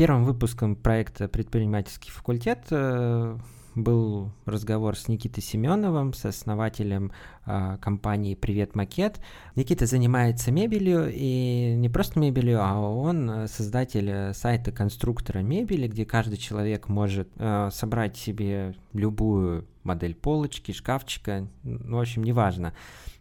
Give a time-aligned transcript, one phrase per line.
[0.00, 3.36] Первым выпуском проекта «Предпринимательский факультет» э,
[3.74, 7.12] был разговор с Никитой Семеновым, с основателем
[7.44, 9.20] э, компании «Привет Макет».
[9.56, 16.38] Никита занимается мебелью, и не просто мебелью, а он создатель сайта конструктора мебели, где каждый
[16.38, 22.72] человек может э, собрать себе любую модель полочки, шкафчика, ну, в общем, неважно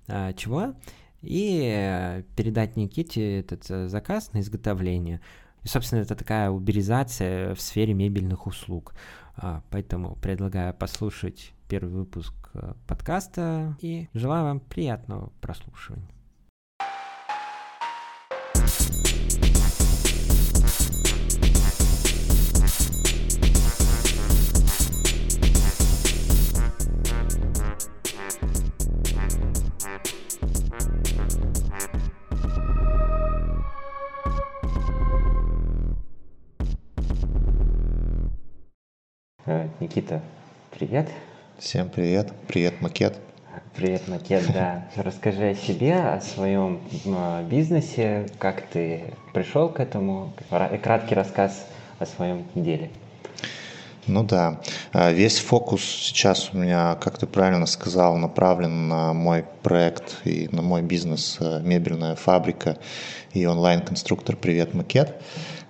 [0.08, 0.76] э, чего,
[1.24, 5.20] и передать Никите этот заказ на изготовление–
[5.64, 8.94] и, собственно, это такая уберизация в сфере мебельных услуг.
[9.36, 16.10] А, поэтому предлагаю послушать первый выпуск э, подкаста и желаю вам приятного прослушивания.
[39.80, 40.22] Никита,
[40.70, 41.10] привет.
[41.58, 42.32] Всем привет.
[42.48, 43.18] Привет, Макет.
[43.76, 44.86] Привет, Макет, да.
[44.96, 46.80] Расскажи о себе, о своем
[47.50, 50.34] бизнесе, как ты пришел к этому,
[50.84, 51.66] краткий рассказ
[51.98, 52.92] о своем деле.
[54.06, 54.62] Ну да,
[54.94, 60.48] а, весь фокус сейчас у меня, как ты правильно сказал, направлен на мой проект и
[60.52, 62.78] на мой бизнес э, «Мебельная фабрика»
[63.34, 65.22] и онлайн-конструктор «Привет, Макет»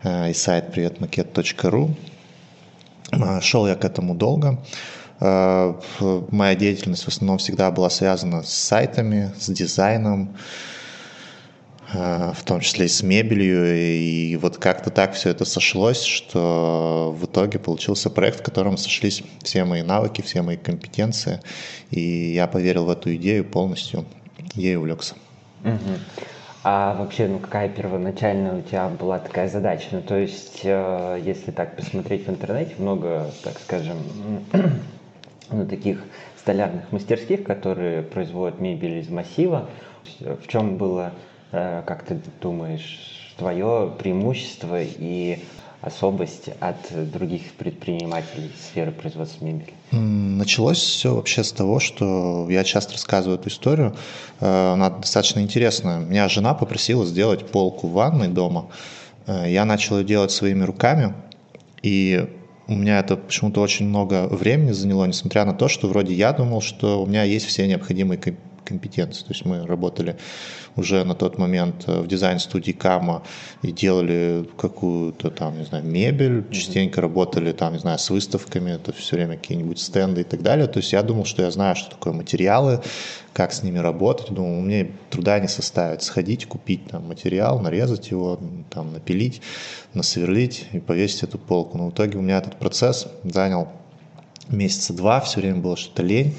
[0.04, 1.90] э, и сайт приветмакет.ру.
[3.12, 4.60] А, шел я к этому долго.
[5.20, 5.80] А,
[6.32, 10.36] моя деятельность в основном всегда была связана с сайтами, с дизайном,
[11.94, 13.76] а, в том числе и с мебелью.
[13.76, 19.24] И вот как-то так все это сошлось, что в итоге получился проект, в котором сошлись
[19.44, 21.42] все мои навыки, все мои компетенции.
[21.92, 24.06] И я поверил в эту идею полностью,
[24.56, 25.16] ей увлекся.
[25.64, 26.00] Угу.
[26.62, 29.88] А вообще, ну какая первоначальная у тебя была такая задача?
[29.92, 33.98] Ну то есть, э, если так посмотреть в интернете, много, так скажем,
[35.52, 36.04] ну, таких
[36.38, 39.68] столярных мастерских, которые производят мебель из массива.
[40.20, 41.14] В чем было,
[41.52, 45.40] э, как ты думаешь, твое преимущество и
[45.82, 46.78] особость от
[47.12, 49.74] других предпринимателей сферы производства мебели?
[49.92, 53.96] Началось все вообще с того, что я часто рассказываю эту историю.
[54.40, 56.00] Э, она достаточно интересная.
[56.00, 58.68] Меня жена попросила сделать полку в ванной дома.
[59.28, 61.14] Э, я начал ее делать своими руками,
[61.82, 62.28] и
[62.68, 66.62] у меня это почему-то очень много времени заняло, несмотря на то, что вроде я думал,
[66.62, 68.20] что у меня есть все необходимые
[68.70, 69.24] компетенции.
[69.24, 70.16] То есть мы работали
[70.76, 73.24] уже на тот момент э, в дизайн-студии Кама
[73.62, 78.94] и делали какую-то там, не знаю, мебель, частенько работали там, не знаю, с выставками, это
[78.94, 80.68] все время какие-нибудь стенды и так далее.
[80.68, 82.82] То есть я думал, что я знаю, что такое материалы,
[83.34, 84.32] как с ними работать.
[84.32, 89.42] Думал, мне труда не составит сходить, купить там материал, нарезать его, там напилить,
[89.94, 91.78] насверлить и повесить эту полку.
[91.78, 93.70] Но в итоге у меня этот процесс занял
[94.50, 96.36] месяца два, все время было что-то лень.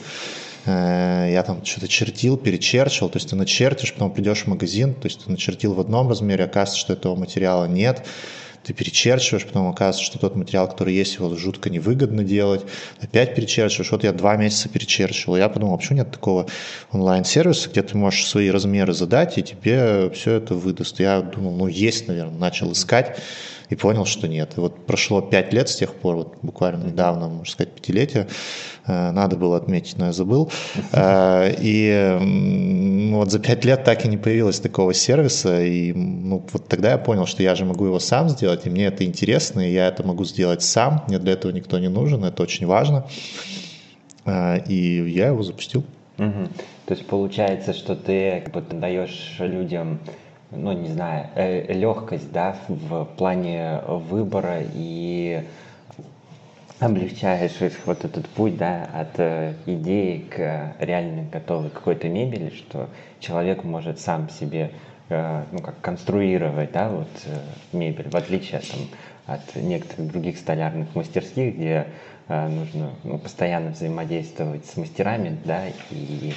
[0.67, 5.07] Э, я там что-то чертил, перечерчивал, то есть ты начертишь, потом придешь в магазин, то
[5.07, 8.07] есть ты начертил в одном размере, оказывается, что этого материала нет,
[8.63, 12.63] ты перечерчиваешь, потом оказывается, что тот материал, который есть, его жутко невыгодно делать,
[13.01, 13.91] опять перечерчиваешь.
[13.91, 15.39] Вот я два месяца перечерчивал.
[15.39, 16.47] Я подумал, почему нет такого
[16.93, 21.01] онлайн-сервиса, где ты можешь свои размеры задать, и тебе все это выдаст.
[21.01, 23.19] Я думал, ну есть, наверное, начал искать
[23.71, 24.55] и понял, что нет.
[24.57, 28.27] И вот прошло пять лет с тех пор, вот буквально недавно, можно сказать, пятилетие,
[28.87, 30.51] э, надо было отметить, но я забыл.
[30.93, 36.67] Э, и вот за пять лет так и не появилось такого сервиса, и ну, вот
[36.69, 39.73] тогда я понял, что я же могу его сам сделать, и мне это интересно, и
[39.73, 43.07] я это могу сделать сам, мне для этого никто не нужен, это очень важно.
[44.27, 45.85] Э, и я его запустил.
[46.19, 46.49] Угу.
[46.87, 50.01] То есть получается, что ты как бы даешь людям
[50.51, 55.45] ну, не знаю, э, легкость, да, в плане выбора и
[56.81, 62.89] облегчаешь вот этот путь, да, от э, идеи к реально готовой какой-то мебели, что
[63.21, 64.73] человек может сам себе,
[65.09, 67.09] э, ну, как конструировать, да, вот
[67.73, 68.81] мебель, в отличие там,
[69.27, 71.87] от некоторых других столярных мастерских, где
[72.29, 76.33] нужно ну, постоянно взаимодействовать с мастерами, да, и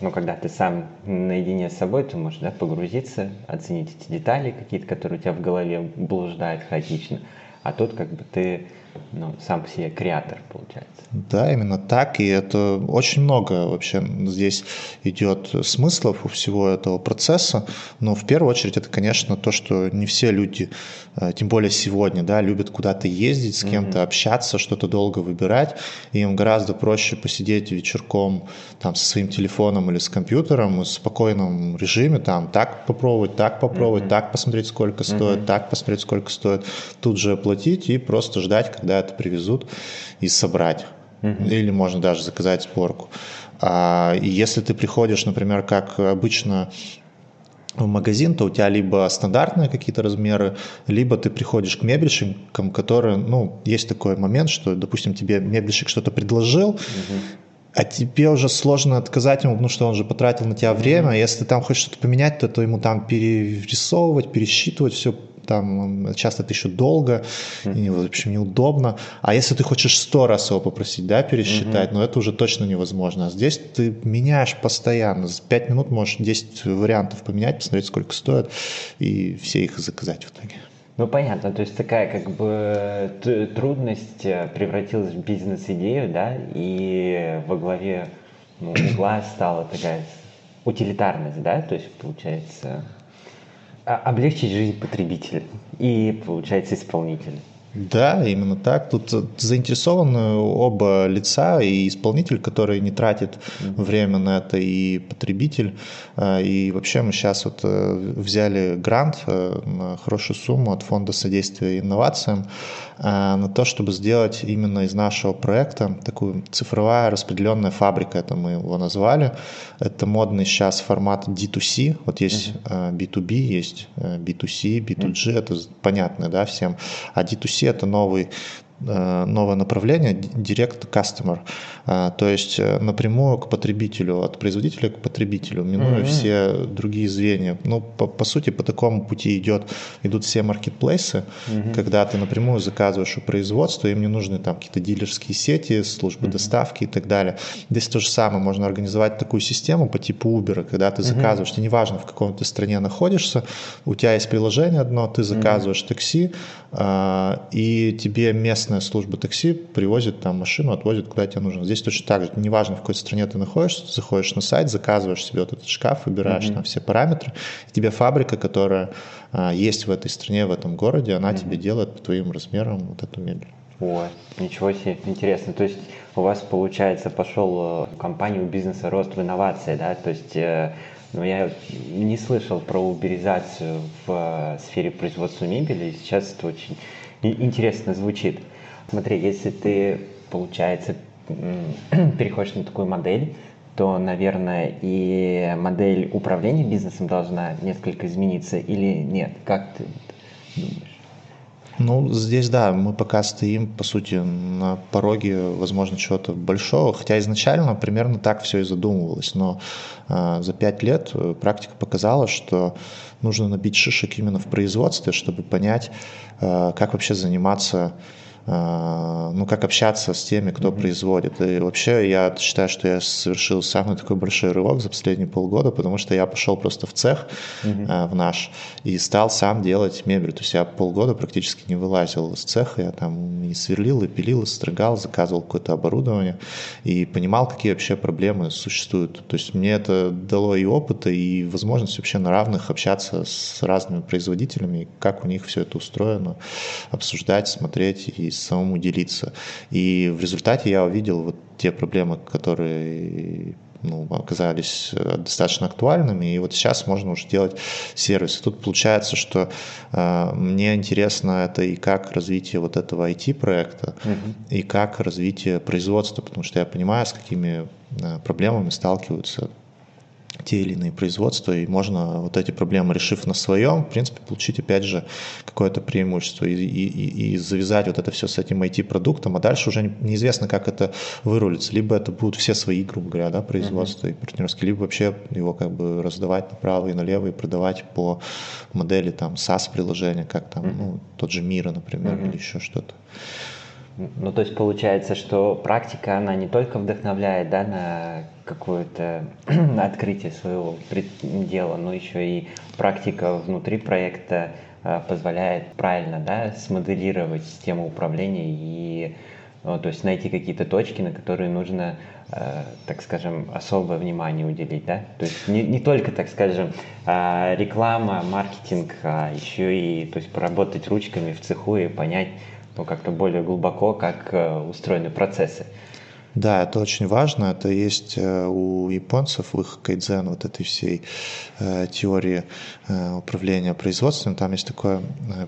[0.00, 4.86] но когда ты сам наедине с собой, ты можешь да, погрузиться, оценить эти детали какие-то,
[4.86, 7.20] которые у тебя в голове блуждают хаотично.
[7.62, 8.66] А тут как бы ты
[9.12, 11.02] ну, сам по себе креатор, получается.
[11.10, 14.64] Да, именно так, и это очень много вообще здесь
[15.02, 17.66] идет смыслов у всего этого процесса,
[17.98, 20.70] но в первую очередь это, конечно, то, что не все люди,
[21.16, 24.02] э, тем более сегодня, да, любят куда-то ездить, с кем-то mm-hmm.
[24.02, 25.76] общаться, что-то долго выбирать,
[26.12, 28.48] и им гораздо проще посидеть вечерком
[28.78, 34.04] там со своим телефоном или с компьютером в спокойном режиме, там так попробовать, так попробовать,
[34.04, 34.08] mm-hmm.
[34.08, 35.46] так посмотреть, сколько стоит, mm-hmm.
[35.46, 36.64] так посмотреть, сколько стоит,
[37.00, 39.66] тут же заплатить и просто ждать, когда это привезут
[40.20, 40.86] и собрать.
[41.22, 41.44] Угу.
[41.44, 43.08] Или можно даже заказать сборку.
[43.60, 46.70] А если ты приходишь, например, как обычно
[47.74, 50.56] в магазин, то у тебя либо стандартные какие-то размеры,
[50.86, 56.10] либо ты приходишь к мебельщикам, которые, ну, есть такой момент, что, допустим, тебе мебельщик что-то
[56.10, 56.80] предложил, угу.
[57.74, 61.14] а тебе уже сложно отказать ему, потому что он же потратил на тебя время, а
[61.14, 65.14] если ты там хочешь что-то поменять, то, то ему там перерисовывать, пересчитывать все
[65.46, 67.24] там часто это еще долго,
[67.64, 68.96] и, в общем, неудобно.
[69.22, 71.94] А если ты хочешь сто раз его попросить, да, пересчитать, mm-hmm.
[71.94, 73.26] ну это уже точно невозможно.
[73.26, 75.26] А здесь ты меняешь постоянно.
[75.26, 78.50] За 5 минут можешь 10 вариантов поменять, посмотреть, сколько стоит,
[78.98, 80.56] и все их заказать в итоге.
[80.96, 87.56] Ну, понятно, то есть такая как бы трудность э, превратилась в бизнес-идею, да, и во
[87.56, 88.08] главе
[88.60, 90.02] ну, угла стала такая
[90.66, 92.84] утилитарность, да, то есть получается
[93.84, 95.42] облегчить жизнь потребителя
[95.78, 97.38] и, получается, исполнителя.
[97.74, 98.90] Да, именно так.
[98.90, 105.76] Тут заинтересованы оба лица, и исполнитель, который не тратит время на это, и потребитель.
[106.16, 111.12] А, и вообще мы сейчас вот э, взяли грант э, на хорошую сумму от Фонда
[111.12, 112.46] содействия инновациям
[112.89, 118.52] а, на то, чтобы сделать именно из нашего проекта такую цифровая распределенная фабрика, это мы
[118.52, 119.32] его назвали.
[119.78, 121.96] Это модный сейчас формат D2C.
[122.04, 122.96] Вот есть mm-hmm.
[122.96, 125.38] B2B, есть B2C, B2G, mm-hmm.
[125.38, 126.76] это понятно, да, всем.
[127.14, 128.28] А D2C это новый
[128.69, 131.38] Э, новое направление Direct Customer,
[131.86, 136.04] э, то есть э, напрямую к потребителю, от производителя к потребителю, минуя mm-hmm.
[136.04, 137.58] все другие звенья.
[137.64, 139.64] Ну, по, по сути, по такому пути идет,
[140.02, 141.74] идут все маркетплейсы, mm-hmm.
[141.74, 146.32] когда ты напрямую заказываешь у производства, им не нужны там какие-то дилерские сети, службы mm-hmm.
[146.32, 147.36] доставки и так далее.
[147.68, 151.62] Здесь то же самое, можно организовать такую систему по типу Uber, когда ты заказываешь, mm-hmm.
[151.62, 153.44] неважно, в каком ты стране находишься,
[153.84, 155.88] у тебя есть приложение одно, ты заказываешь mm-hmm.
[155.88, 156.32] такси,
[157.52, 161.64] и тебе местно местная служба такси привозит там машину, отвозит куда тебе нужно.
[161.64, 165.40] Здесь точно так же, неважно, в какой стране ты находишься, заходишь на сайт, заказываешь себе
[165.40, 166.54] вот этот шкаф, выбираешь mm-hmm.
[166.54, 167.32] там все параметры,
[167.68, 168.90] и тебе фабрика, которая
[169.32, 171.38] а, есть в этой стране, в этом городе, она mm-hmm.
[171.40, 173.48] тебе делает по твоим размерам вот эту мебель.
[173.80, 174.06] О,
[174.38, 175.52] ничего себе, интересно.
[175.52, 175.78] То есть
[176.14, 179.94] у вас, получается, пошел в компанию бизнеса рост в инновации, да?
[179.94, 180.74] То есть э,
[181.12, 181.50] ну, я
[181.88, 186.76] не слышал про уберизацию в э, сфере производства мебели, и сейчас это очень
[187.22, 188.40] интересно звучит.
[188.90, 190.00] Смотри, если ты,
[190.30, 190.96] получается,
[192.18, 193.34] переходишь на такую модель,
[193.76, 199.30] то, наверное, и модель управления бизнесом должна несколько измениться или нет?
[199.44, 199.84] Как ты
[200.56, 200.90] думаешь?
[201.78, 207.74] Ну, здесь, да, мы пока стоим, по сути, на пороге, возможно, чего-то большого, хотя изначально
[207.74, 209.62] примерно так все и задумывалось, но
[210.08, 212.74] э, за пять лет э, практика показала, что
[213.22, 215.90] нужно набить шишек именно в производстве, чтобы понять,
[216.42, 217.94] э, как вообще заниматься
[218.50, 220.80] ну, как общаться с теми, кто mm-hmm.
[220.80, 221.40] производит.
[221.40, 225.98] И вообще я считаю, что я совершил самый такой большой рывок за последние полгода, потому
[225.98, 227.28] что я пошел просто в цех,
[227.62, 228.08] mm-hmm.
[228.08, 228.50] в наш,
[228.82, 230.32] и стал сам делать мебель.
[230.32, 234.42] То есть я полгода практически не вылазил из цеха, я там и сверлил, и пилил,
[234.42, 236.38] и строгал, заказывал какое-то оборудование,
[236.82, 239.24] и понимал, какие вообще проблемы существуют.
[239.28, 244.00] То есть мне это дало и опыт, и возможность вообще на равных общаться с разными
[244.00, 246.36] производителями, как у них все это устроено,
[246.90, 249.32] обсуждать, смотреть и самому делиться.
[249.70, 256.38] И в результате я увидел вот те проблемы, которые ну, оказались э, достаточно актуальными, и
[256.38, 257.56] вот сейчас можно уже делать
[257.94, 258.38] сервис.
[258.38, 259.50] И тут получается, что
[259.92, 264.34] э, мне интересно это и как развитие вот этого IT-проекта, uh-huh.
[264.50, 267.68] и как развитие производства, потому что я понимаю, с какими
[268.00, 269.50] э, проблемами сталкиваются
[270.44, 274.58] те или иные производства, и можно вот эти проблемы, решив на своем, в принципе, получить,
[274.58, 275.04] опять же,
[275.44, 279.82] какое-то преимущество и, и, и завязать вот это все с этим IT-продуктом, а дальше уже
[280.00, 280.92] неизвестно, как это
[281.24, 281.72] вырулится.
[281.72, 284.10] Либо это будут все свои, грубо говоря, да, производства mm-hmm.
[284.10, 288.20] и партнерские, либо вообще его как бы раздавать направо и налево и продавать по
[288.72, 290.76] модели там SaaS-приложения, как там, mm-hmm.
[290.78, 292.28] ну, тот же Мира, например, mm-hmm.
[292.28, 292.94] или еще что-то.
[293.96, 299.24] Ну, то есть получается, что практика, она не только вдохновляет да, на какое-то
[299.78, 300.76] открытие своего
[301.12, 304.52] дела, но еще и практика внутри проекта
[304.84, 309.16] э, позволяет правильно да, смоделировать систему управления и
[309.62, 311.96] ну, то есть найти какие-то точки, на которые нужно,
[312.32, 315.02] э, так скажем, особое внимание уделить, да?
[315.18, 316.72] То есть не, не только, так скажем,
[317.04, 322.28] э, реклама, маркетинг, а еще и, то есть поработать ручками в цеху и понять,
[322.76, 325.66] ну, как-то более глубоко, как э, устроены процессы.
[326.34, 327.46] Да, это очень важно.
[327.46, 331.02] Это есть э, у японцев в их кайдзен, вот этой всей
[331.58, 332.44] э, теории
[332.88, 334.34] управления производством.
[334.34, 335.00] Там есть такой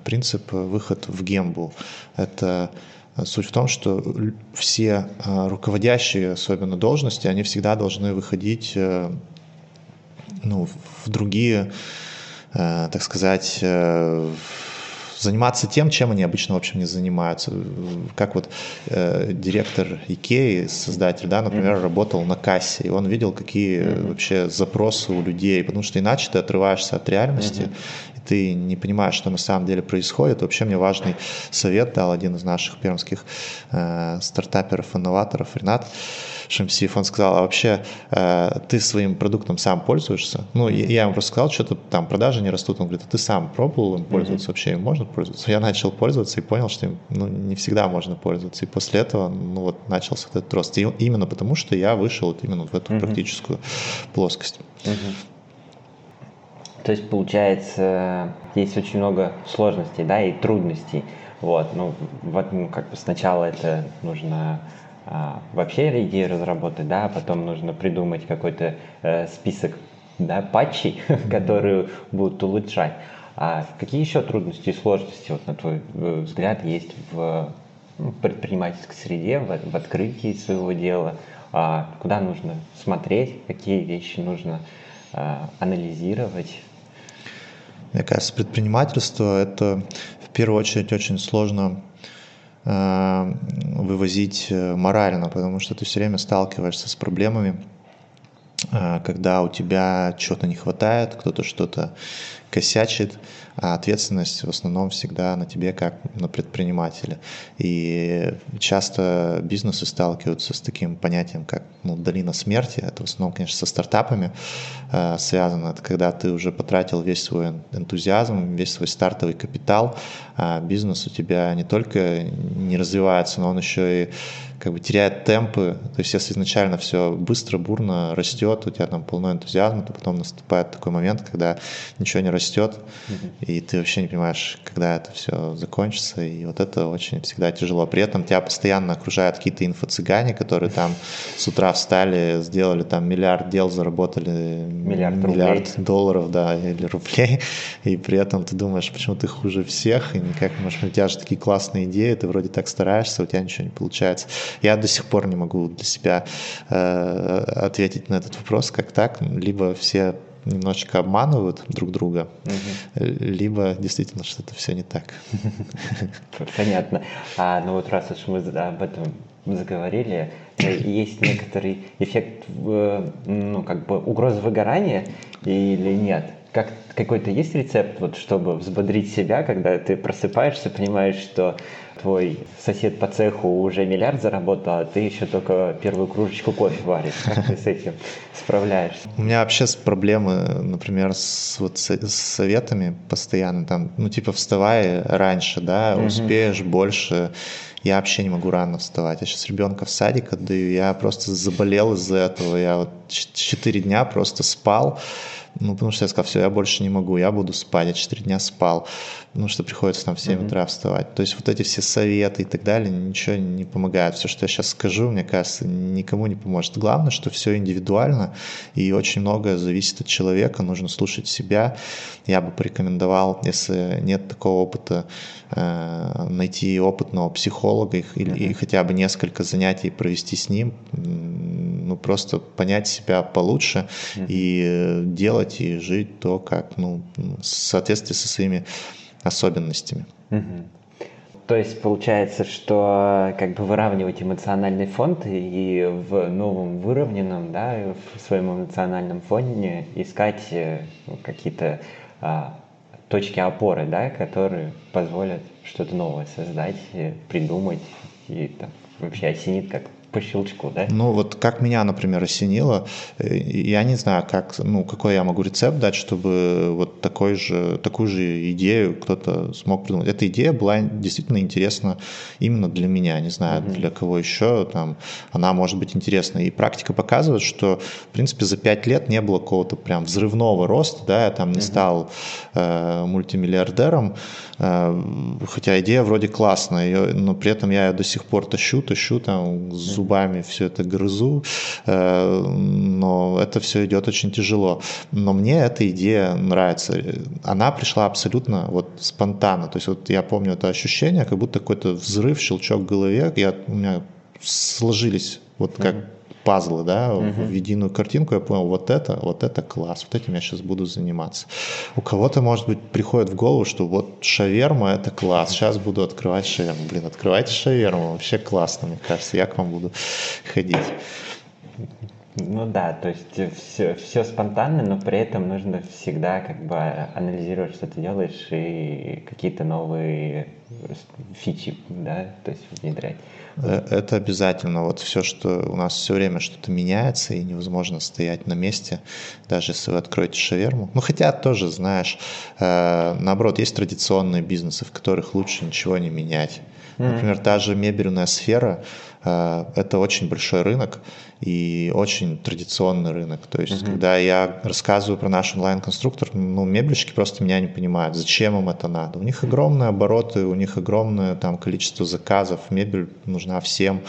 [0.05, 1.73] принцип выход в гембу.
[2.17, 2.71] Это
[3.27, 4.03] Суть в том, что
[4.55, 10.67] все руководящие, особенно должности, они всегда должны выходить ну,
[11.05, 11.73] в другие,
[12.55, 13.63] так сказать,
[15.23, 17.53] заниматься тем, чем они обычно, в общем, не занимаются.
[18.15, 18.49] Как вот
[18.87, 21.83] э, директор Икеи, создатель, да, например, mm-hmm.
[21.83, 24.09] работал на кассе, и он видел, какие mm-hmm.
[24.09, 28.12] вообще запросы у людей, потому что иначе ты отрываешься от реальности, mm-hmm.
[28.25, 30.43] Ты не понимаешь, что на самом деле происходит.
[30.43, 31.17] Вообще мне важный
[31.51, 33.25] совет дал один из наших пермских
[33.71, 35.87] э, стартаперов, инноваторов, Ренат.
[36.53, 40.45] Шамсиев, он сказал, а вообще э, ты своим продуктом сам пользуешься?
[40.53, 42.81] Ну, я, я ему просто сказал, что-то там продажи не растут.
[42.81, 44.47] Он говорит, а ты сам пробовал им пользоваться?
[44.47, 44.51] Mm-hmm.
[44.51, 45.51] Вообще им можно пользоваться?
[45.51, 48.65] Я начал пользоваться и понял, что им ну, не всегда можно пользоваться.
[48.65, 50.77] И после этого ну, вот, начался этот рост.
[50.79, 53.01] И именно потому, что я вышел вот именно в эту mm-hmm.
[53.01, 53.59] практическую
[54.13, 54.61] плоскость.
[54.85, 55.15] Mm-hmm.
[56.85, 61.05] То есть, получается, есть очень много сложностей, да, и трудностей.
[61.41, 64.61] Вот, ну, вот, ну, как бы сначала это нужно
[65.07, 69.77] а, вообще идею разработать, да, а потом нужно придумать какой-то э, список
[70.19, 72.95] да, патчей, которые будут улучшать.
[73.37, 77.53] А какие еще трудности и сложности, вот, на твой э, взгляд, есть в
[77.99, 81.17] ну, предпринимательской среде, в, в открытии своего дела?
[81.53, 84.61] А, куда нужно смотреть, какие вещи нужно
[85.13, 86.61] а, анализировать?
[87.93, 89.83] Мне кажется, предпринимательство– это
[90.25, 91.83] в первую очередь очень сложно
[92.65, 93.35] Э,
[93.75, 97.61] вывозить э, морально, потому что ты все время сталкиваешься с проблемами,
[98.71, 101.93] э, когда у тебя чего-то не хватает, кто-то что-то
[102.53, 103.19] косячит,
[103.57, 107.19] а ответственность в основном всегда на тебе как на предпринимателя.
[107.59, 112.81] И часто бизнесы сталкиваются с таким понятием, как ну, долина смерти.
[112.81, 114.33] Это в основном, конечно, со стартапами
[114.93, 115.69] э, связано.
[115.69, 119.97] Это когда ты уже потратил весь свой энтузиазм, весь свой стартовый капитал,
[120.37, 124.11] а бизнес у тебя не только не развивается, но он еще и
[124.63, 125.77] как бы теряет темпы.
[125.97, 130.19] То есть если изначально все быстро, бурно растет, у тебя там полно энтузиазма, то потом
[130.19, 131.59] наступает такой момент, когда
[131.99, 133.31] ничего не растет, mm-hmm.
[133.41, 136.23] и ты вообще не понимаешь, когда это все закончится.
[136.25, 137.87] И вот это очень всегда тяжело.
[137.87, 140.95] При этом тебя постоянно окружают какие-то инфо-цыгане, которые там
[141.37, 147.41] с утра встали, сделали там миллиард дел, заработали миллиард, миллиард долларов, да, или рублей.
[147.85, 151.19] И при этом ты думаешь, почему ты хуже всех, и никак, может, у тебя же
[151.19, 154.27] такие классные идеи, ты вроде так стараешься, у тебя ничего не получается.
[154.63, 156.25] Я до сих пор не могу для себя
[156.69, 159.21] э, ответить на этот вопрос, как так.
[159.21, 163.05] Либо все немножечко обманывают друг друга, угу.
[163.05, 165.15] либо действительно что-то все не так.
[166.57, 167.03] Понятно.
[167.37, 169.15] А ну вот раз уж мы об этом
[169.47, 175.07] заговорили, э, есть некоторый эффект, ну как бы угрозы выгорания
[175.45, 176.31] или нет?
[176.53, 181.57] Как какой-то есть рецепт, вот, чтобы взбодрить себя, когда ты просыпаешься, понимаешь, что
[182.03, 187.15] твой сосед по цеху уже миллиард заработал, а ты еще только первую кружечку кофе варишь.
[187.25, 187.95] Как ты с этим
[188.35, 189.09] справляешься?
[189.17, 193.65] У меня вообще проблемы, например, с, вот, с, советами постоянно.
[193.65, 197.33] Там, ну, типа, вставай раньше, да, успеешь больше.
[197.83, 199.23] Я вообще не могу рано вставать.
[199.23, 200.71] Я сейчас ребенка в садик отдаю.
[200.71, 202.57] Я просто заболел из-за этого.
[202.57, 205.01] Я вот четыре дня просто спал.
[205.61, 207.89] Ну, потому что я сказал, все, я больше не могу, я буду спать.
[207.89, 208.89] Я 4 дня спал,
[209.35, 210.47] ну, что приходится там в 7 mm-hmm.
[210.47, 211.15] утра вставать.
[211.15, 214.15] То есть вот эти все советы и так далее ничего не помогает.
[214.15, 216.79] Все, что я сейчас скажу, мне кажется, никому не поможет.
[216.79, 218.35] Главное, что все индивидуально
[218.75, 220.63] и очень многое зависит от человека.
[220.63, 221.77] Нужно слушать себя.
[222.27, 225.07] Я бы порекомендовал, если нет такого опыта,
[225.51, 228.39] э, найти опытного психолога и, mm-hmm.
[228.39, 230.73] и хотя бы несколько занятий провести с ним,
[231.93, 234.27] ну, просто понять себя получше mm-hmm.
[234.29, 238.65] и делать и жить то, как, ну, в соответствии со своими
[239.23, 240.07] особенностями.
[240.31, 240.65] Mm-hmm.
[241.47, 248.21] То есть получается, что как бы выравнивать эмоциональный фонд и в новом выровненном, да, в
[248.21, 250.87] своем эмоциональном фоне искать э,
[251.23, 251.81] какие-то
[252.23, 252.59] а,
[253.09, 257.83] точки опоры, да, которые позволят что-то новое создать, э, придумать
[258.29, 258.71] и там,
[259.01, 259.83] вообще осенит как
[260.13, 260.87] по щелчку, да?
[260.91, 262.87] Ну, вот как меня, например, осенило,
[263.19, 267.79] э, я не знаю, как, ну, какой я могу рецепт дать, чтобы вот такой же,
[267.83, 270.09] такую же идею кто-то смог придумать.
[270.09, 271.97] Эта идея была действительно интересна
[272.41, 273.75] именно для меня, не знаю, mm-hmm.
[273.75, 274.97] для кого еще, там,
[275.33, 276.41] она может быть интересна.
[276.41, 281.05] И практика показывает, что, в принципе, за пять лет не было какого-то прям взрывного роста,
[281.07, 281.63] да, я там не mm-hmm.
[281.63, 282.11] стал
[282.55, 284.17] э, мультимиллиардером,
[284.59, 285.03] э,
[285.49, 289.73] хотя идея вроде классная, но при этом я ее до сих пор тащу, тащу, там
[290.03, 291.45] зубами все это грызу,
[291.87, 294.81] э, но это все идет очень тяжело.
[295.13, 296.95] Но мне эта идея нравится.
[297.45, 299.69] Она пришла абсолютно вот спонтанно.
[299.69, 303.33] То есть вот я помню это ощущение, как будто какой-то взрыв, щелчок в голове.
[303.37, 304.03] Я, у меня
[304.41, 305.95] сложились вот как
[306.45, 307.43] пазлы, да, угу.
[307.43, 310.87] в единую картинку, я понял, вот это, вот это класс, вот этим я сейчас буду
[310.87, 311.47] заниматься.
[311.97, 316.47] У кого-то, может быть, приходит в голову, что вот шаверма– это класс, сейчас буду открывать
[316.47, 316.85] шаверму.
[316.89, 319.93] Блин, открывайте шаверму, вообще классно, мне кажется, я к вам буду
[320.53, 320.77] ходить.
[322.37, 326.77] Ну да, то есть все, все спонтанно, но при этом нужно всегда как бы
[327.15, 330.49] анализировать, что ты делаешь, и какие-то новые
[331.35, 333.17] фичи, да, то есть внедрять.
[333.57, 334.85] Э, это обязательно.
[334.85, 339.01] Вот все, что у нас все время что-то меняется, и невозможно стоять на месте,
[339.47, 340.89] даже если вы откроете шаверму.
[340.95, 342.19] Ну, хотя тоже, знаешь,
[342.59, 346.63] э, наоборот, есть традиционные бизнесы, в которых лучше ничего не менять.
[346.99, 350.99] Например, та же мебельная сфера, Э, это очень большой рынок
[351.41, 353.47] и очень традиционный рынок.
[353.47, 353.87] То есть, mm-hmm.
[353.87, 358.89] когда я рассказываю про наш онлайн-конструктор, ну, мебельщики просто меня не понимают, зачем им это
[358.89, 359.19] надо.
[359.19, 364.03] У них огромные обороты, у них огромное там количество заказов, мебель нужна всем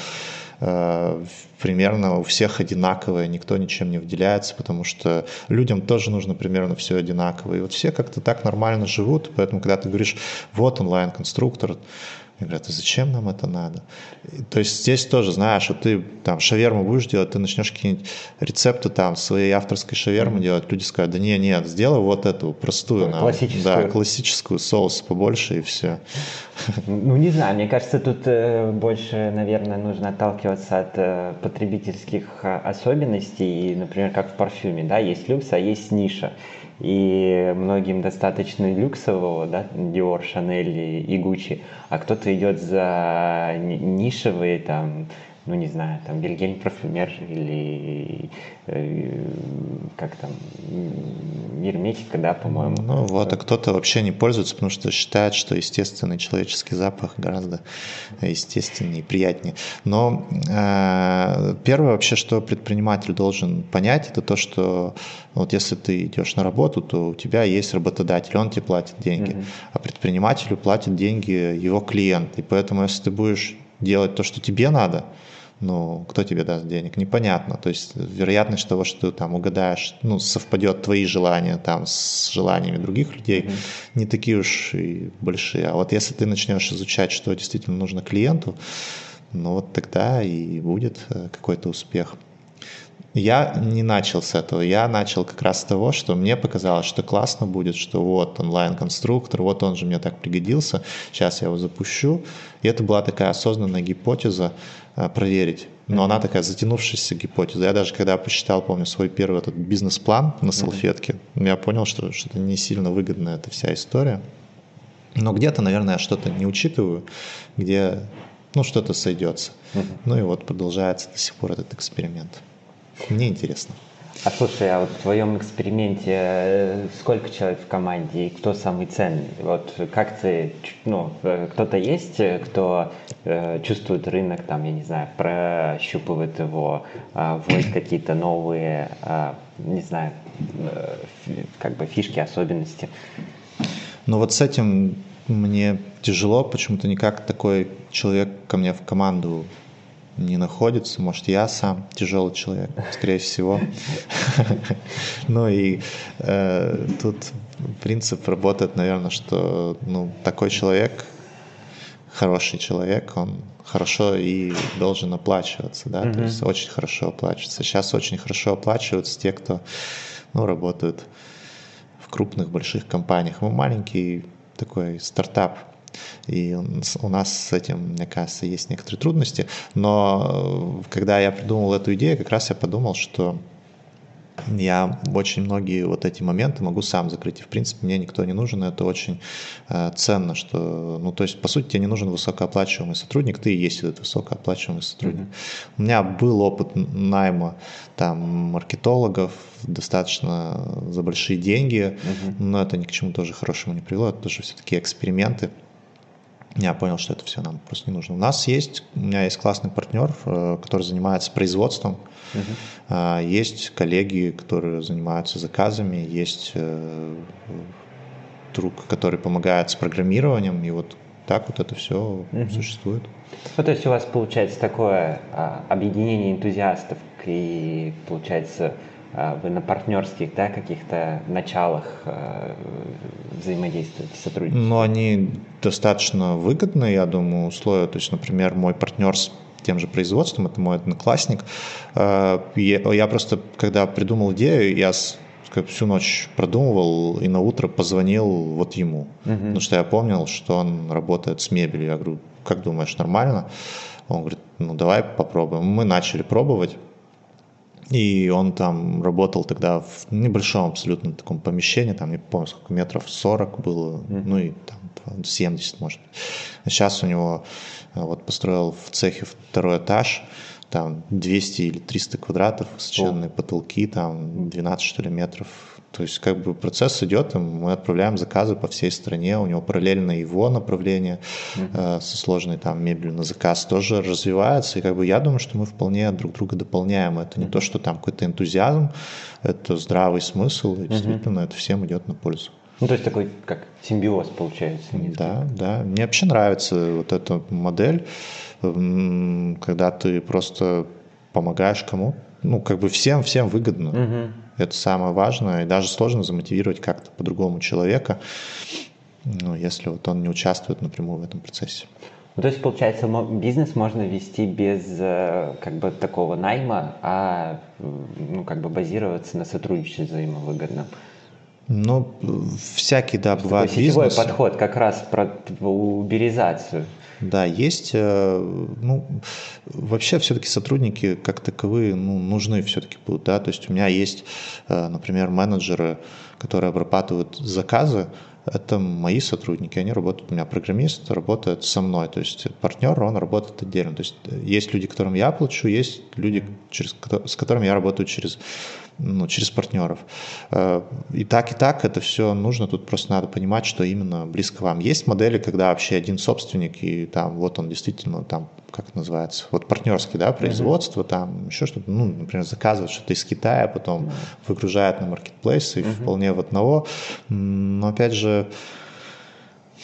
[0.60, 1.24] э,
[1.60, 6.98] примерно у всех одинаковое, никто ничем не выделяется, потому что людям тоже нужно примерно все
[6.98, 7.60] одинаковое.
[7.60, 10.18] И вот все как-то так нормально живут, поэтому когда ты говоришь,
[10.54, 11.78] вот онлайн-конструктор,
[12.44, 13.82] мне говорят, а зачем нам это надо?
[14.50, 18.08] То есть здесь тоже, знаешь, вот ты там шаверму будешь делать, ты начнешь какие-нибудь
[18.40, 23.12] рецепты там своей авторской шавермы делать, люди скажут, да не, нет, сделай вот эту простую.
[23.12, 23.64] Классическую.
[23.64, 26.00] Нам, да, классическую, соус побольше и все.
[26.86, 32.56] Ну, не знаю, мне кажется, тут э, больше, наверное, нужно отталкиваться от э, потребительских э,
[32.58, 36.34] особенностей, например, как в парфюме, да, есть люкс, а есть ниша
[36.80, 45.08] и многим достаточно люксового, да, Dior, Chanel и Gucci, а кто-то идет за нишевые там
[45.46, 48.30] ну не знаю, там Вильгельм Парфюмер или
[48.68, 49.26] э,
[49.98, 50.32] как там,
[51.64, 52.76] Герметика, да, по-моему.
[52.82, 57.62] Ну вот, а кто-то вообще не пользуется, потому что считает, что естественный человеческий запах гораздо
[58.22, 59.56] естественнее и приятнее.
[59.86, 64.94] Но э, первое вообще, что предприниматель должен понять, это то, что
[65.34, 69.32] вот если ты идешь на работу, то у тебя есть работодатель, он тебе платит деньги,
[69.32, 69.46] mm-hmm.
[69.72, 72.38] а предпринимателю платит деньги его клиент.
[72.38, 75.06] И поэтому, если ты будешь делать то, что тебе надо,
[75.64, 77.58] ну, кто тебе даст денег, непонятно.
[77.58, 82.78] То есть вероятность того, что ты там угадаешь, ну, совпадет твои желания там с желаниями
[82.78, 83.56] других людей, mm-hmm.
[83.96, 85.68] не такие уж и большие.
[85.68, 88.56] А вот если ты начнешь изучать, что действительно нужно клиенту,
[89.32, 92.16] ну вот тогда и будет э, какой-то успех.
[93.14, 97.04] Я не начал с этого, я начал как раз с того, что мне показалось, что
[97.04, 102.24] классно будет, что вот онлайн-конструктор, вот он же мне так пригодился, сейчас я его запущу.
[102.64, 104.54] И это была такая осознанная гипотеза
[104.96, 105.68] проверить.
[105.88, 107.66] Но она такая затянувшаяся гипотеза.
[107.66, 111.48] Я даже когда посчитал, помню, свой первый этот бизнес-план на салфетке, mm-hmm.
[111.48, 114.22] я понял, что что-то не сильно выгодная эта вся история.
[115.16, 117.04] Но где-то, наверное, я что-то не учитываю,
[117.58, 118.00] где
[118.56, 119.52] ну, что-то сойдется.
[119.74, 119.98] Mm-hmm.
[120.06, 122.42] Ну и вот продолжается до сих пор этот эксперимент.
[123.10, 123.76] Мне интересно.
[124.26, 128.86] А слушай, а вот в твоем эксперименте э, сколько человек в команде и кто самый
[128.86, 129.28] ценный?
[129.42, 130.54] Вот как ты,
[130.86, 132.94] ну, э, кто-то есть, э, кто
[133.26, 139.82] э, чувствует рынок, там, я не знаю, прощупывает его, э, вводит какие-то новые, э, не
[139.82, 140.14] знаю,
[140.58, 140.96] э,
[141.60, 142.88] как бы фишки, особенности?
[144.06, 144.96] Ну вот с этим
[145.28, 149.44] мне тяжело, почему-то никак такой человек ко мне в команду
[150.18, 151.02] не находится.
[151.02, 153.60] Может, я сам тяжелый человек, скорее всего.
[155.28, 155.82] Ну и
[156.20, 157.16] э, тут
[157.82, 161.06] принцип работает, наверное, что ну, такой человек,
[162.12, 167.64] хороший человек, он хорошо и должен оплачиваться, да, то есть очень хорошо оплачиваться.
[167.64, 169.62] Сейчас очень хорошо оплачиваются те, кто
[170.34, 171.04] ну, работают
[172.00, 173.42] в крупных, больших компаниях.
[173.42, 174.26] Мы маленький
[174.58, 175.58] такой стартап,
[176.28, 179.48] и у нас с этим, мне кажется, есть некоторые трудности.
[179.76, 183.38] Но э, когда я придумал эту идею, как раз я подумал, что
[184.48, 187.40] я очень многие вот эти моменты могу сам закрыть.
[187.40, 188.64] И, в принципе, мне никто не нужен.
[188.64, 189.22] Это очень
[189.70, 193.58] э, ценно, что, ну, то есть, по сути, тебе не нужен высокооплачиваемый сотрудник, ты и
[193.58, 195.26] есть этот высокооплачиваемый сотрудник.
[195.26, 195.74] Mm-hmm.
[195.78, 197.56] У меня был опыт найма
[197.96, 199.32] там маркетологов
[199.64, 202.36] достаточно за большие деньги, mm-hmm.
[202.40, 204.10] но это ни к чему тоже хорошему не привело.
[204.10, 205.52] Это тоже все-таки эксперименты
[206.56, 208.16] я понял, что это все нам просто не нужно.
[208.16, 211.98] У нас есть, у меня есть классный партнер, э, который занимается производством,
[212.34, 213.26] uh-huh.
[213.28, 217.16] есть коллеги, которые занимаются заказами, есть э,
[218.54, 222.50] друг, который помогает с программированием, и вот так вот это все угу.
[222.50, 223.04] существует.
[223.58, 228.74] Ну, то есть у вас получается такое а, объединение энтузиастов и получается
[229.44, 232.56] вы на партнерских да, каких-то началах а,
[233.32, 234.68] взаимодействуете, сотрудничаете?
[234.68, 235.30] Ну, они
[235.62, 237.88] достаточно выгодные, я думаю, условия.
[237.88, 241.46] То есть, например, мой партнер с тем же производством, это мой одноклассник.
[241.96, 244.92] А, я просто, когда придумал идею, я
[245.62, 249.36] всю ночь продумывал и на утро позвонил вот ему, угу.
[249.36, 251.88] потому что я помнил, что он работает с мебелью.
[251.88, 253.50] Я говорю, как думаешь, нормально?
[254.10, 255.66] Он говорит, ну давай попробуем.
[255.66, 256.76] Мы начали пробовать.
[257.90, 263.10] И он там работал тогда в небольшом абсолютно таком помещении, там не помню сколько метров,
[263.10, 264.24] 40 было, mm-hmm.
[264.26, 266.00] ну и там 70 может.
[266.66, 267.44] Сейчас у него
[267.94, 270.24] э, вот построил в цехе второй этаж,
[270.70, 273.34] там 200 или 300 квадратов, высоченные oh.
[273.34, 278.56] потолки, там 12 что ли метров то есть как бы процесс идет, мы отправляем заказы
[278.56, 281.20] по всей стране, у него параллельно его направление
[281.56, 281.98] mm-hmm.
[281.98, 285.56] э, со сложной там мебелью на заказ тоже развивается, и как бы я думаю, что
[285.56, 287.20] мы вполне друг друга дополняем.
[287.20, 287.52] Это не mm-hmm.
[287.52, 288.92] то, что там какой-то энтузиазм,
[289.44, 291.46] это здравый смысл, и действительно mm-hmm.
[291.46, 292.50] это всем идет на пользу.
[292.80, 294.90] Ну, то есть такой, как симбиоз получается.
[294.94, 295.84] Да, да.
[295.84, 298.08] Мне вообще нравится вот эта модель,
[298.62, 300.88] когда ты просто
[301.34, 303.90] помогаешь кому ну, как бы всем, всем выгодно.
[303.90, 304.34] Угу.
[304.58, 305.64] Это самое важное.
[305.64, 308.20] И даже сложно замотивировать как-то по-другому человека,
[309.26, 311.86] ну, если вот он не участвует напрямую в этом процессе.
[312.36, 318.44] Ну, то есть, получается, бизнес можно вести без э, как бы такого найма, а ну,
[318.44, 320.88] как бы базироваться на сотрудничестве взаимовыгодном.
[321.68, 322.14] Ну,
[322.76, 324.16] всякий, да, бывает Сетевой бизнес.
[324.16, 325.30] подход как раз про
[325.62, 326.86] уберизацию.
[327.22, 328.38] Да, есть, э,
[328.82, 329.08] ну,
[329.66, 334.26] вообще все-таки сотрудники как таковые, ну, нужны все-таки будут, да, то есть у меня есть,
[334.68, 336.00] э, например, менеджеры,
[336.38, 338.08] которые обрабатывают заказы,
[338.46, 343.16] это мои сотрудники, они работают, у меня программист работает со мной, то есть партнер, он
[343.16, 346.94] работает отдельно, то есть есть люди, которым я плачу, есть люди, через,
[347.26, 348.38] с которыми я работаю через
[348.98, 350.00] ну, через партнеров.
[350.52, 350.82] Э,
[351.14, 354.80] и так, и так это все нужно, тут просто надо понимать, что именно близко вам.
[354.80, 359.46] Есть модели, когда вообще один собственник, и там вот он действительно там, как это называется,
[359.52, 361.08] вот партнерский, да, производство, uh-huh.
[361.08, 364.12] там еще что-то, ну, например, заказывает что-то из Китая, потом uh-huh.
[364.48, 365.94] выгружает на маркетплейс и uh-huh.
[365.94, 366.88] вполне в одного.
[367.30, 368.48] Но опять же,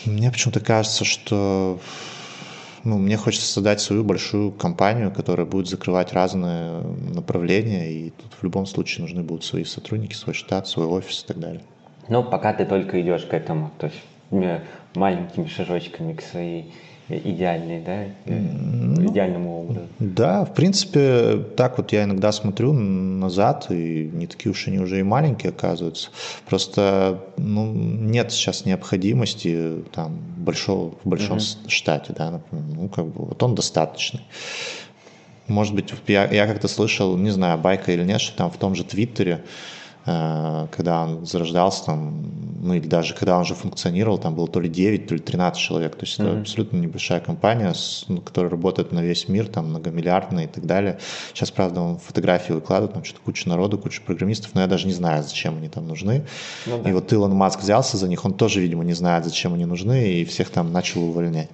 [0.06, 1.80] мне почему-то кажется, что
[2.84, 6.82] ну, мне хочется создать свою большую компанию, которая будет закрывать разные
[7.14, 11.28] направления, и тут в любом случае нужны будут свои сотрудники, свой штат, свой офис и
[11.28, 11.62] так далее.
[12.08, 14.00] Ну, пока ты только идешь к этому, то есть
[14.96, 16.74] маленькими шажочками к своей
[17.10, 19.88] идеальный, да, ну, идеальному образу.
[20.00, 25.00] Да, в принципе, так вот я иногда смотрю назад, и не такие уж они уже
[25.00, 26.10] и маленькие оказываются.
[26.48, 31.70] Просто ну, нет сейчас необходимости там большого, в большом угу.
[31.70, 34.22] штате, да, например, ну, как бы, вот он достаточный.
[35.48, 38.76] Может быть, я, я как-то слышал, не знаю, байка или нет, что там в том
[38.76, 39.42] же Твиттере
[40.76, 42.24] когда он зарождался, там,
[42.62, 45.60] ну или даже когда он уже функционировал, там было то ли 9, то ли 13
[45.60, 45.96] человек.
[45.96, 46.32] То есть mm-hmm.
[46.32, 50.66] это абсолютно небольшая компания, с, ну, которая работает на весь мир, там многомиллиардная и так
[50.66, 51.00] далее.
[51.34, 54.94] Сейчас, правда, он фотографии выкладывает, там что-то куча народу, куча программистов, но я даже не
[54.94, 56.26] знаю, зачем они там нужны.
[56.66, 56.90] Ну, да.
[56.90, 60.14] И вот Илон Маск взялся за них, он тоже, видимо, не знает, зачем они нужны,
[60.14, 61.50] и всех там начал увольнять.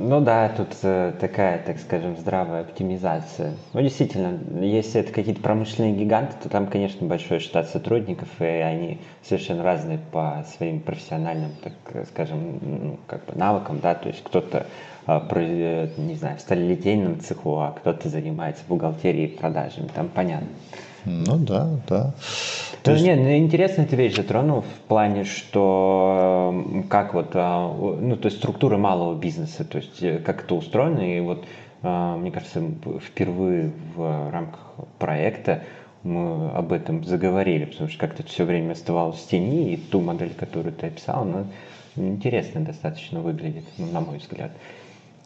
[0.00, 3.54] Ну да, тут э, такая, так скажем, здравая оптимизация.
[3.72, 9.00] Ну действительно, если это какие-то промышленные гиганты, то там, конечно, большой штат сотрудников, и они
[9.24, 14.66] совершенно разные по своим профессиональным, так скажем, ну, как бы навыкам, да, то есть кто-то
[15.08, 20.46] э, не знаю, в сталелитейном цеху, а кто-то занимается бухгалтерией и продажами, там понятно.
[21.04, 22.14] Ну да, да.
[22.82, 23.04] То есть...
[23.04, 28.38] Нет, ну, интересно ты вещь затронул в плане, что как вот, а, ну, то есть
[28.38, 31.44] структура малого бизнеса, то есть э, как это устроено, и вот,
[31.82, 32.62] а, мне кажется,
[33.00, 34.60] впервые в рамках
[34.98, 35.62] проекта
[36.02, 40.32] мы об этом заговорили, потому что как-то все время оставалось в тени, и ту модель,
[40.34, 41.46] которую ты описал, она
[41.96, 44.52] интересно достаточно выглядит, ну, на мой взгляд.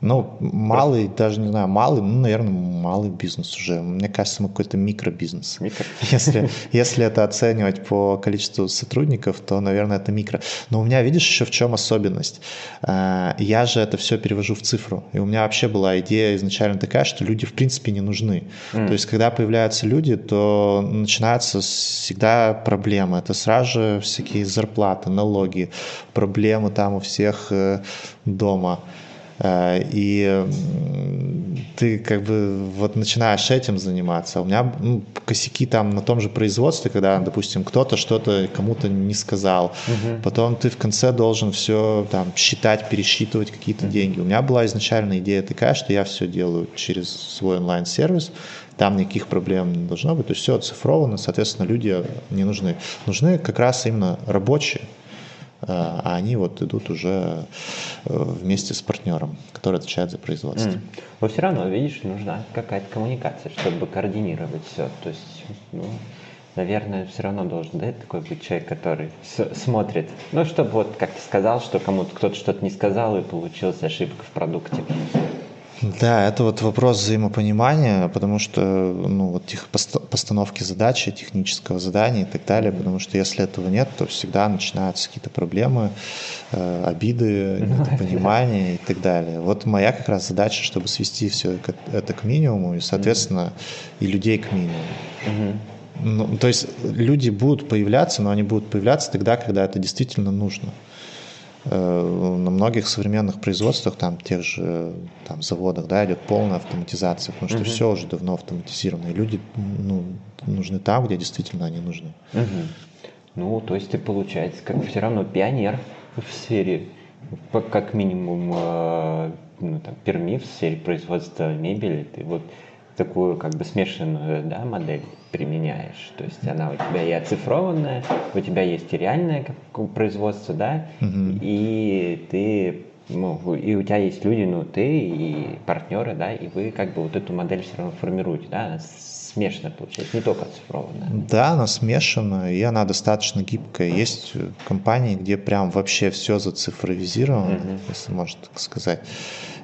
[0.03, 3.81] Ну, малый, даже не знаю, малый, ну, наверное, малый бизнес уже.
[3.81, 5.61] Мне кажется, мы какой-то микробизнес.
[5.61, 5.85] Микро?
[6.11, 10.41] Если, если это оценивать по количеству сотрудников, то, наверное, это микро.
[10.71, 12.41] Но у меня, видишь, еще в чем особенность?
[12.83, 15.05] Э, я же это все перевожу в цифру.
[15.13, 18.43] И у меня вообще была идея изначально такая, что люди, в принципе, не нужны.
[18.73, 18.89] Mm.
[18.89, 23.19] То есть, когда появляются люди, то начинаются всегда проблемы.
[23.19, 25.71] Это сразу же всякие зарплаты, налоги,
[26.13, 27.83] проблемы там у всех э,
[28.25, 28.81] дома.
[29.39, 30.47] Э, и
[31.77, 34.41] ты как бы вот начинаешь этим заниматься.
[34.41, 39.15] У меня ну, косяки там на том же производстве, когда, допустим, кто-то что-то кому-то не
[39.15, 40.23] сказал, угу.
[40.23, 43.93] потом ты в конце должен все там считать, пересчитывать какие-то угу.
[43.93, 44.21] деньги.
[44.21, 48.31] У меня была изначально идея такая, что я все делаю через свой онлайн-сервис,
[48.77, 52.77] там никаких проблем не должно быть, то есть все оцифровано, соответственно, люди не нужны.
[53.07, 54.83] Нужны как раз именно рабочие,
[55.63, 57.47] а, а они вот идут уже
[58.05, 60.71] э, вместе с партнером, который отвечает за производство.
[60.71, 60.81] Mm.
[61.21, 64.89] Но все равно, видишь, нужна какая-то коммуникация, чтобы координировать все.
[65.03, 65.85] То есть, ну,
[66.57, 69.11] наверное, все равно должен, да, такой быть человек, который
[69.55, 70.11] смотрит.
[70.33, 74.23] Ну, чтобы вот, как ты сказал, что кому-то кто-то что-то не сказал и получилась ошибка
[74.25, 74.83] в продукте.
[76.01, 82.25] Да, это вот вопрос взаимопонимания, потому что ну, вот тех постановки задачи, технического задания и
[82.25, 85.91] так далее, потому что если этого нет, то всегда начинаются какие-то проблемы,
[86.53, 89.41] э, обиды, недопонимания и так далее.
[89.41, 91.59] Вот моя как раз задача, чтобы свести все
[91.93, 93.53] это к минимуму и, соответственно,
[93.99, 95.59] и людей к минимуму.
[96.01, 100.71] Ну, то есть люди будут появляться, но они будут появляться тогда, когда это действительно нужно.
[101.65, 104.95] Э, на многих современных производствах, там, тех же
[105.27, 107.65] там, заводах, да, идет полная автоматизация, потому что угу.
[107.67, 110.03] все уже давно автоматизировано, и люди ну,
[110.45, 112.15] нужны там, где действительно они нужны.
[112.33, 112.67] Угу.
[113.37, 115.79] Ну, то есть ты, получается, как все равно пионер
[116.17, 116.89] в сфере,
[117.71, 122.43] как минимум, э, ну, там, Перми в сфере производства мебели, ты вот
[122.97, 126.13] такую как бы смешанную да, модель применяешь.
[126.17, 129.45] То есть она у тебя и оцифрованная, у тебя есть и реальное
[129.95, 131.39] производство, да, угу.
[131.41, 136.71] и ты ну, и у тебя есть люди, ну, ты и партнеры, да, и вы
[136.71, 141.09] как бы вот эту модель все равно формируете, да, она смешанная получается, не только оцифрованная.
[141.29, 143.89] Да, она смешана, и она достаточно гибкая.
[143.89, 144.35] Есть
[144.67, 147.79] компании, где прям вообще все зацифровизировано, угу.
[147.89, 149.01] если можно так сказать.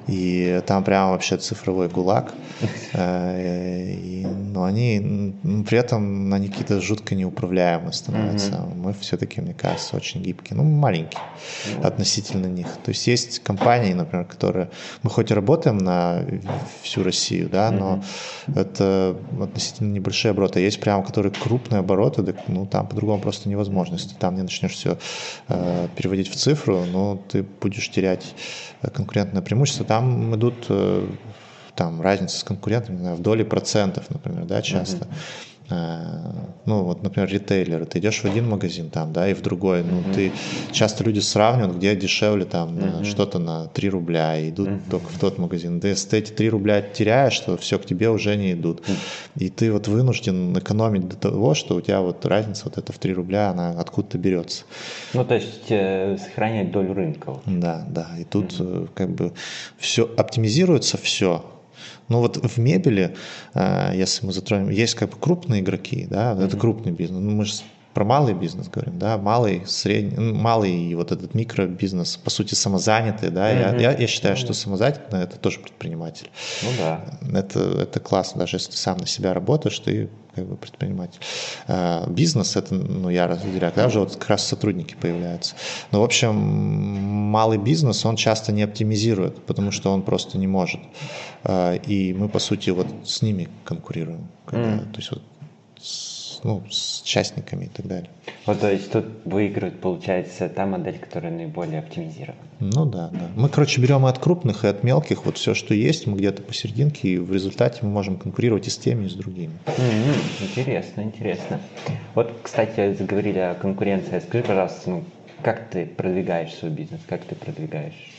[0.09, 2.33] И там прям вообще цифровой гулаг.
[2.91, 5.35] Э, и, но они
[5.67, 8.51] при этом они какие-то жутко неуправляемые становятся.
[8.51, 8.75] Mm-hmm.
[8.75, 10.57] Мы все-таки, мне кажется, очень гибкие.
[10.57, 11.85] Ну, маленькие mm-hmm.
[11.85, 12.67] относительно них.
[12.83, 14.71] То есть есть компании, например, которые...
[15.03, 16.25] Мы хоть и работаем на
[16.81, 18.01] всю Россию, да, но
[18.47, 18.59] mm-hmm.
[18.59, 20.61] это относительно небольшие обороты.
[20.61, 23.95] Есть прям, которые крупные обороты, так, ну, там по-другому просто невозможно.
[23.95, 24.97] Если ты там не начнешь все
[25.47, 28.33] э, переводить в цифру, ну, ты будешь терять
[28.93, 29.85] конкурентное преимущество.
[29.85, 29.98] Там
[30.35, 31.07] идут э,
[31.75, 35.05] там разница с конкурентами в доли процентов, например, да, часто.
[35.05, 35.13] Uh-huh.
[35.69, 36.31] Э,
[36.65, 40.03] ну, вот, например, ритейлеры, ты идешь в один магазин там, да, и в другой, ну,
[40.13, 40.31] ты,
[40.71, 43.05] часто люди сравнивают, где дешевле там mm-hmm.
[43.05, 45.79] что-то на 3 рубля, и идут только в тот магазин.
[45.79, 48.83] Да, если ты эти 3 рубля теряешь, то все, к тебе уже не идут.
[49.35, 52.97] И ты вот вынужден экономить до того, что у тебя вот разница вот эта в
[52.97, 54.63] 3 рубля, она откуда-то берется.
[55.13, 57.39] Ну, то есть э, сохранять долю рынка.
[57.45, 58.89] Да, да, и тут mm-hmm.
[58.93, 59.33] как бы
[59.77, 61.43] все, оптимизируется все,
[62.09, 63.15] ну вот в мебели,
[63.53, 66.45] э, если мы затронем, есть как бы крупные игроки, да, mm-hmm.
[66.45, 67.19] это крупный бизнес.
[67.21, 67.53] Ну, мы же
[67.93, 72.53] про малый бизнес говорим, да, малый, средний, ну, малый и вот этот микробизнес, по сути,
[72.53, 73.81] самозанятый, да, mm-hmm.
[73.81, 76.29] я, я, я считаю, что самозанятый это тоже предприниматель.
[76.63, 77.19] Ну да.
[77.33, 81.19] Это, это классно, даже если ты сам на себя работаешь, ты как бы предприниматель.
[81.67, 85.55] А, бизнес это, ну, я разделяю, когда уже вот как раз сотрудники появляются.
[85.91, 90.81] Но, в общем, малый бизнес, он часто не оптимизирует, потому что он просто не может.
[91.43, 94.27] А, и мы, по сути, вот с ними конкурируем.
[94.45, 94.91] Когда, mm.
[94.91, 95.21] То есть вот
[96.43, 98.09] ну, с частниками и так далее.
[98.45, 102.39] Вот, то есть тут выигрывает, получается, та модель, которая наиболее оптимизирована.
[102.59, 103.29] Ну да, да.
[103.35, 106.41] Мы, короче, берем и от крупных, и от мелких, вот все, что есть, мы где-то
[106.41, 109.53] посерединке, и в результате мы можем конкурировать и с теми, и с другими.
[109.65, 110.43] Mm-hmm.
[110.43, 111.59] Интересно, интересно.
[112.15, 114.19] Вот, кстати, заговорили о конкуренции.
[114.19, 115.03] Скажи, пожалуйста, ну,
[115.43, 118.09] как ты продвигаешь свой бизнес, как ты продвигаешь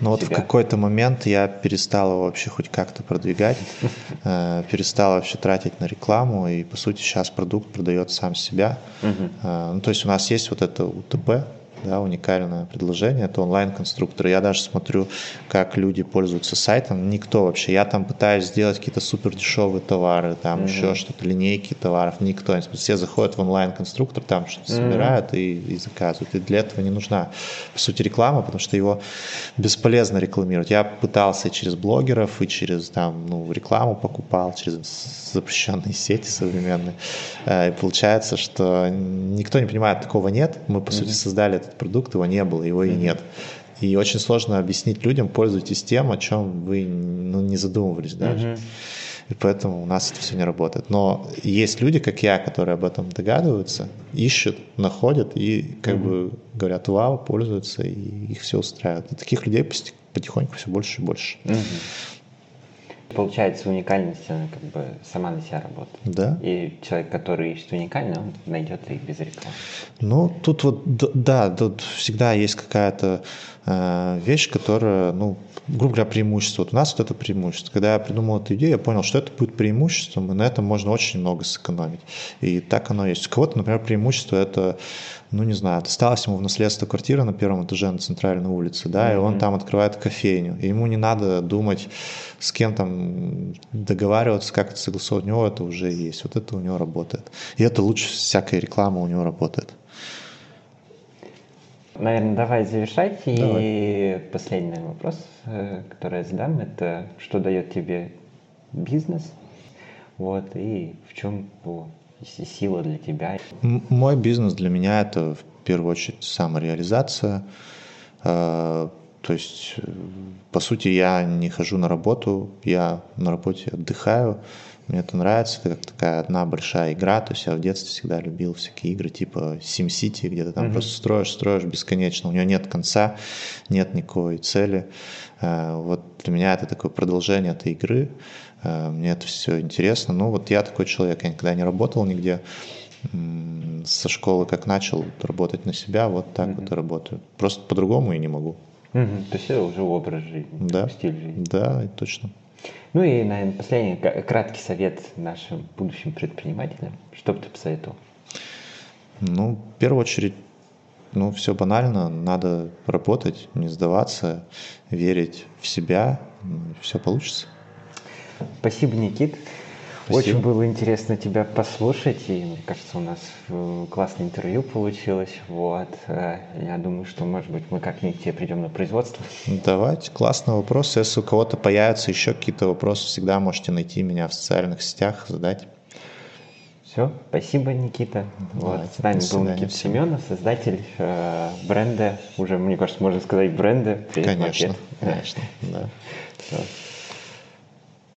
[0.00, 3.56] но вот в какой-то момент я перестал его вообще хоть как-то продвигать,
[4.24, 8.78] э, перестал вообще тратить на рекламу, и по сути сейчас продукт продает сам себя.
[9.02, 11.46] Э, ну, то есть у нас есть вот это УТП,
[11.86, 14.26] да, уникальное предложение, это онлайн-конструктор.
[14.26, 15.08] Я даже смотрю,
[15.48, 17.72] как люди пользуются сайтом, никто вообще.
[17.72, 20.68] Я там пытаюсь сделать какие-то супер дешевые товары, там mm-hmm.
[20.68, 22.58] еще что-то, линейки товаров, никто.
[22.72, 24.76] Все заходят в онлайн-конструктор, там что-то mm-hmm.
[24.76, 26.34] собирают и, и заказывают.
[26.34, 27.30] И для этого не нужна,
[27.72, 29.00] по сути, реклама, потому что его
[29.56, 30.70] бесполезно рекламировать.
[30.70, 36.94] Я пытался через блогеров, и через там, ну, рекламу покупал, через запрещенные сети современные.
[37.44, 40.58] Э, и получается, что никто не понимает, такого нет.
[40.68, 40.94] Мы, по mm-hmm.
[40.94, 43.20] сути, создали этот продукт, его не было, его и нет.
[43.80, 48.48] И очень сложно объяснить людям, пользуйтесь тем, о чем вы ну, не задумывались даже.
[48.48, 48.58] Mm-hmm.
[49.28, 50.88] И поэтому у нас это все не работает.
[50.88, 56.28] Но есть люди, как я, которые об этом догадываются, ищут, находят и как mm-hmm.
[56.28, 59.12] бы говорят, вау, пользуются, и их все устраивает.
[59.12, 59.68] И таких людей
[60.12, 61.38] потихоньку все больше и больше.
[61.44, 62.15] Mm-hmm.
[63.16, 65.98] Получается, уникальность, она как бы сама на себя работает.
[66.04, 66.38] Да.
[66.42, 69.56] И человек, который ищет уникально, он найдет и без рекламы.
[70.00, 73.22] Ну, тут вот, да, тут всегда есть какая-то
[73.66, 76.62] вещь, которая, ну, грубо говоря, преимущество.
[76.62, 77.72] Вот у нас вот это преимущество.
[77.72, 80.92] Когда я придумал эту идею, я понял, что это будет преимуществом, и на этом можно
[80.92, 82.00] очень много сэкономить.
[82.40, 83.26] И так оно есть.
[83.26, 84.78] У кого-то, например, преимущество это
[85.32, 89.10] ну, не знаю, досталась ему в наследство квартира на первом этаже на центральной улице, да,
[89.10, 89.14] mm-hmm.
[89.14, 91.88] и он там открывает кофейню, и ему не надо думать,
[92.38, 96.60] с кем там договариваться, как это согласовать, у него это уже есть, вот это у
[96.60, 97.30] него работает.
[97.56, 99.74] И это лучше всякой рекламы у него работает.
[101.98, 103.22] Наверное, давай завершать.
[103.26, 103.62] Давай.
[103.62, 108.12] И последний вопрос, э, который я задам, это что дает тебе
[108.72, 109.32] бизнес?
[110.18, 111.88] Вот, и в чем его
[112.22, 113.38] сила для тебя?
[113.62, 117.44] Мой бизнес для меня это в первую очередь самореализация.
[118.24, 118.90] А,
[119.22, 119.92] то есть, э,
[120.52, 124.38] по сути, я не хожу на работу, я на работе отдыхаю,
[124.88, 128.20] мне это нравится, это как такая одна большая игра, то есть я в детстве всегда
[128.20, 130.72] любил всякие игры типа SimCity, где ты там mm-hmm.
[130.72, 133.16] просто строишь, строишь бесконечно, у нее нет конца,
[133.68, 134.86] нет никакой цели.
[135.40, 138.10] А, вот для меня это такое продолжение этой игры,
[138.66, 140.14] Э, мне это все интересно.
[140.14, 142.40] Ну, вот я такой человек, я никогда не работал нигде.
[143.84, 146.60] Со школы как начал работать на себя, вот так mm-hmm.
[146.60, 147.20] вот и работаю.
[147.36, 148.56] Просто по-другому и не могу.
[148.92, 149.30] Mm-hmm.
[149.30, 150.88] То есть это уже образ жизни, да.
[150.88, 151.44] стиль жизни.
[151.48, 152.30] Да, точно.
[152.92, 156.96] Ну и, наверное, последний краткий совет нашим будущим предпринимателям.
[157.12, 157.96] Что бы ты посоветовал?
[159.20, 160.34] Ну, в первую очередь,
[161.12, 162.08] ну, все банально.
[162.08, 164.44] Надо работать, не сдаваться,
[164.90, 166.20] верить в себя,
[166.80, 167.46] все получится.
[168.60, 169.36] Спасибо, Никит.
[170.08, 170.18] Спасибо.
[170.18, 175.34] Очень было интересно тебя послушать, и мне кажется, у нас э, классное интервью получилось.
[175.48, 175.88] Вот.
[176.06, 179.24] Э, я думаю, что, может быть, мы как-нибудь тебе придем на производство.
[179.46, 180.96] Давайте, классный вопрос.
[180.96, 185.66] Если у кого-то появятся еще какие-то вопросы, всегда можете найти меня в социальных сетях, задать.
[186.84, 188.26] Все, спасибо, Никита.
[188.52, 194.04] Вот, с нами был Никита Семенов, создатель э, бренда, уже, мне кажется, можно сказать, бренда.
[194.14, 195.88] Конечно, конечно, да.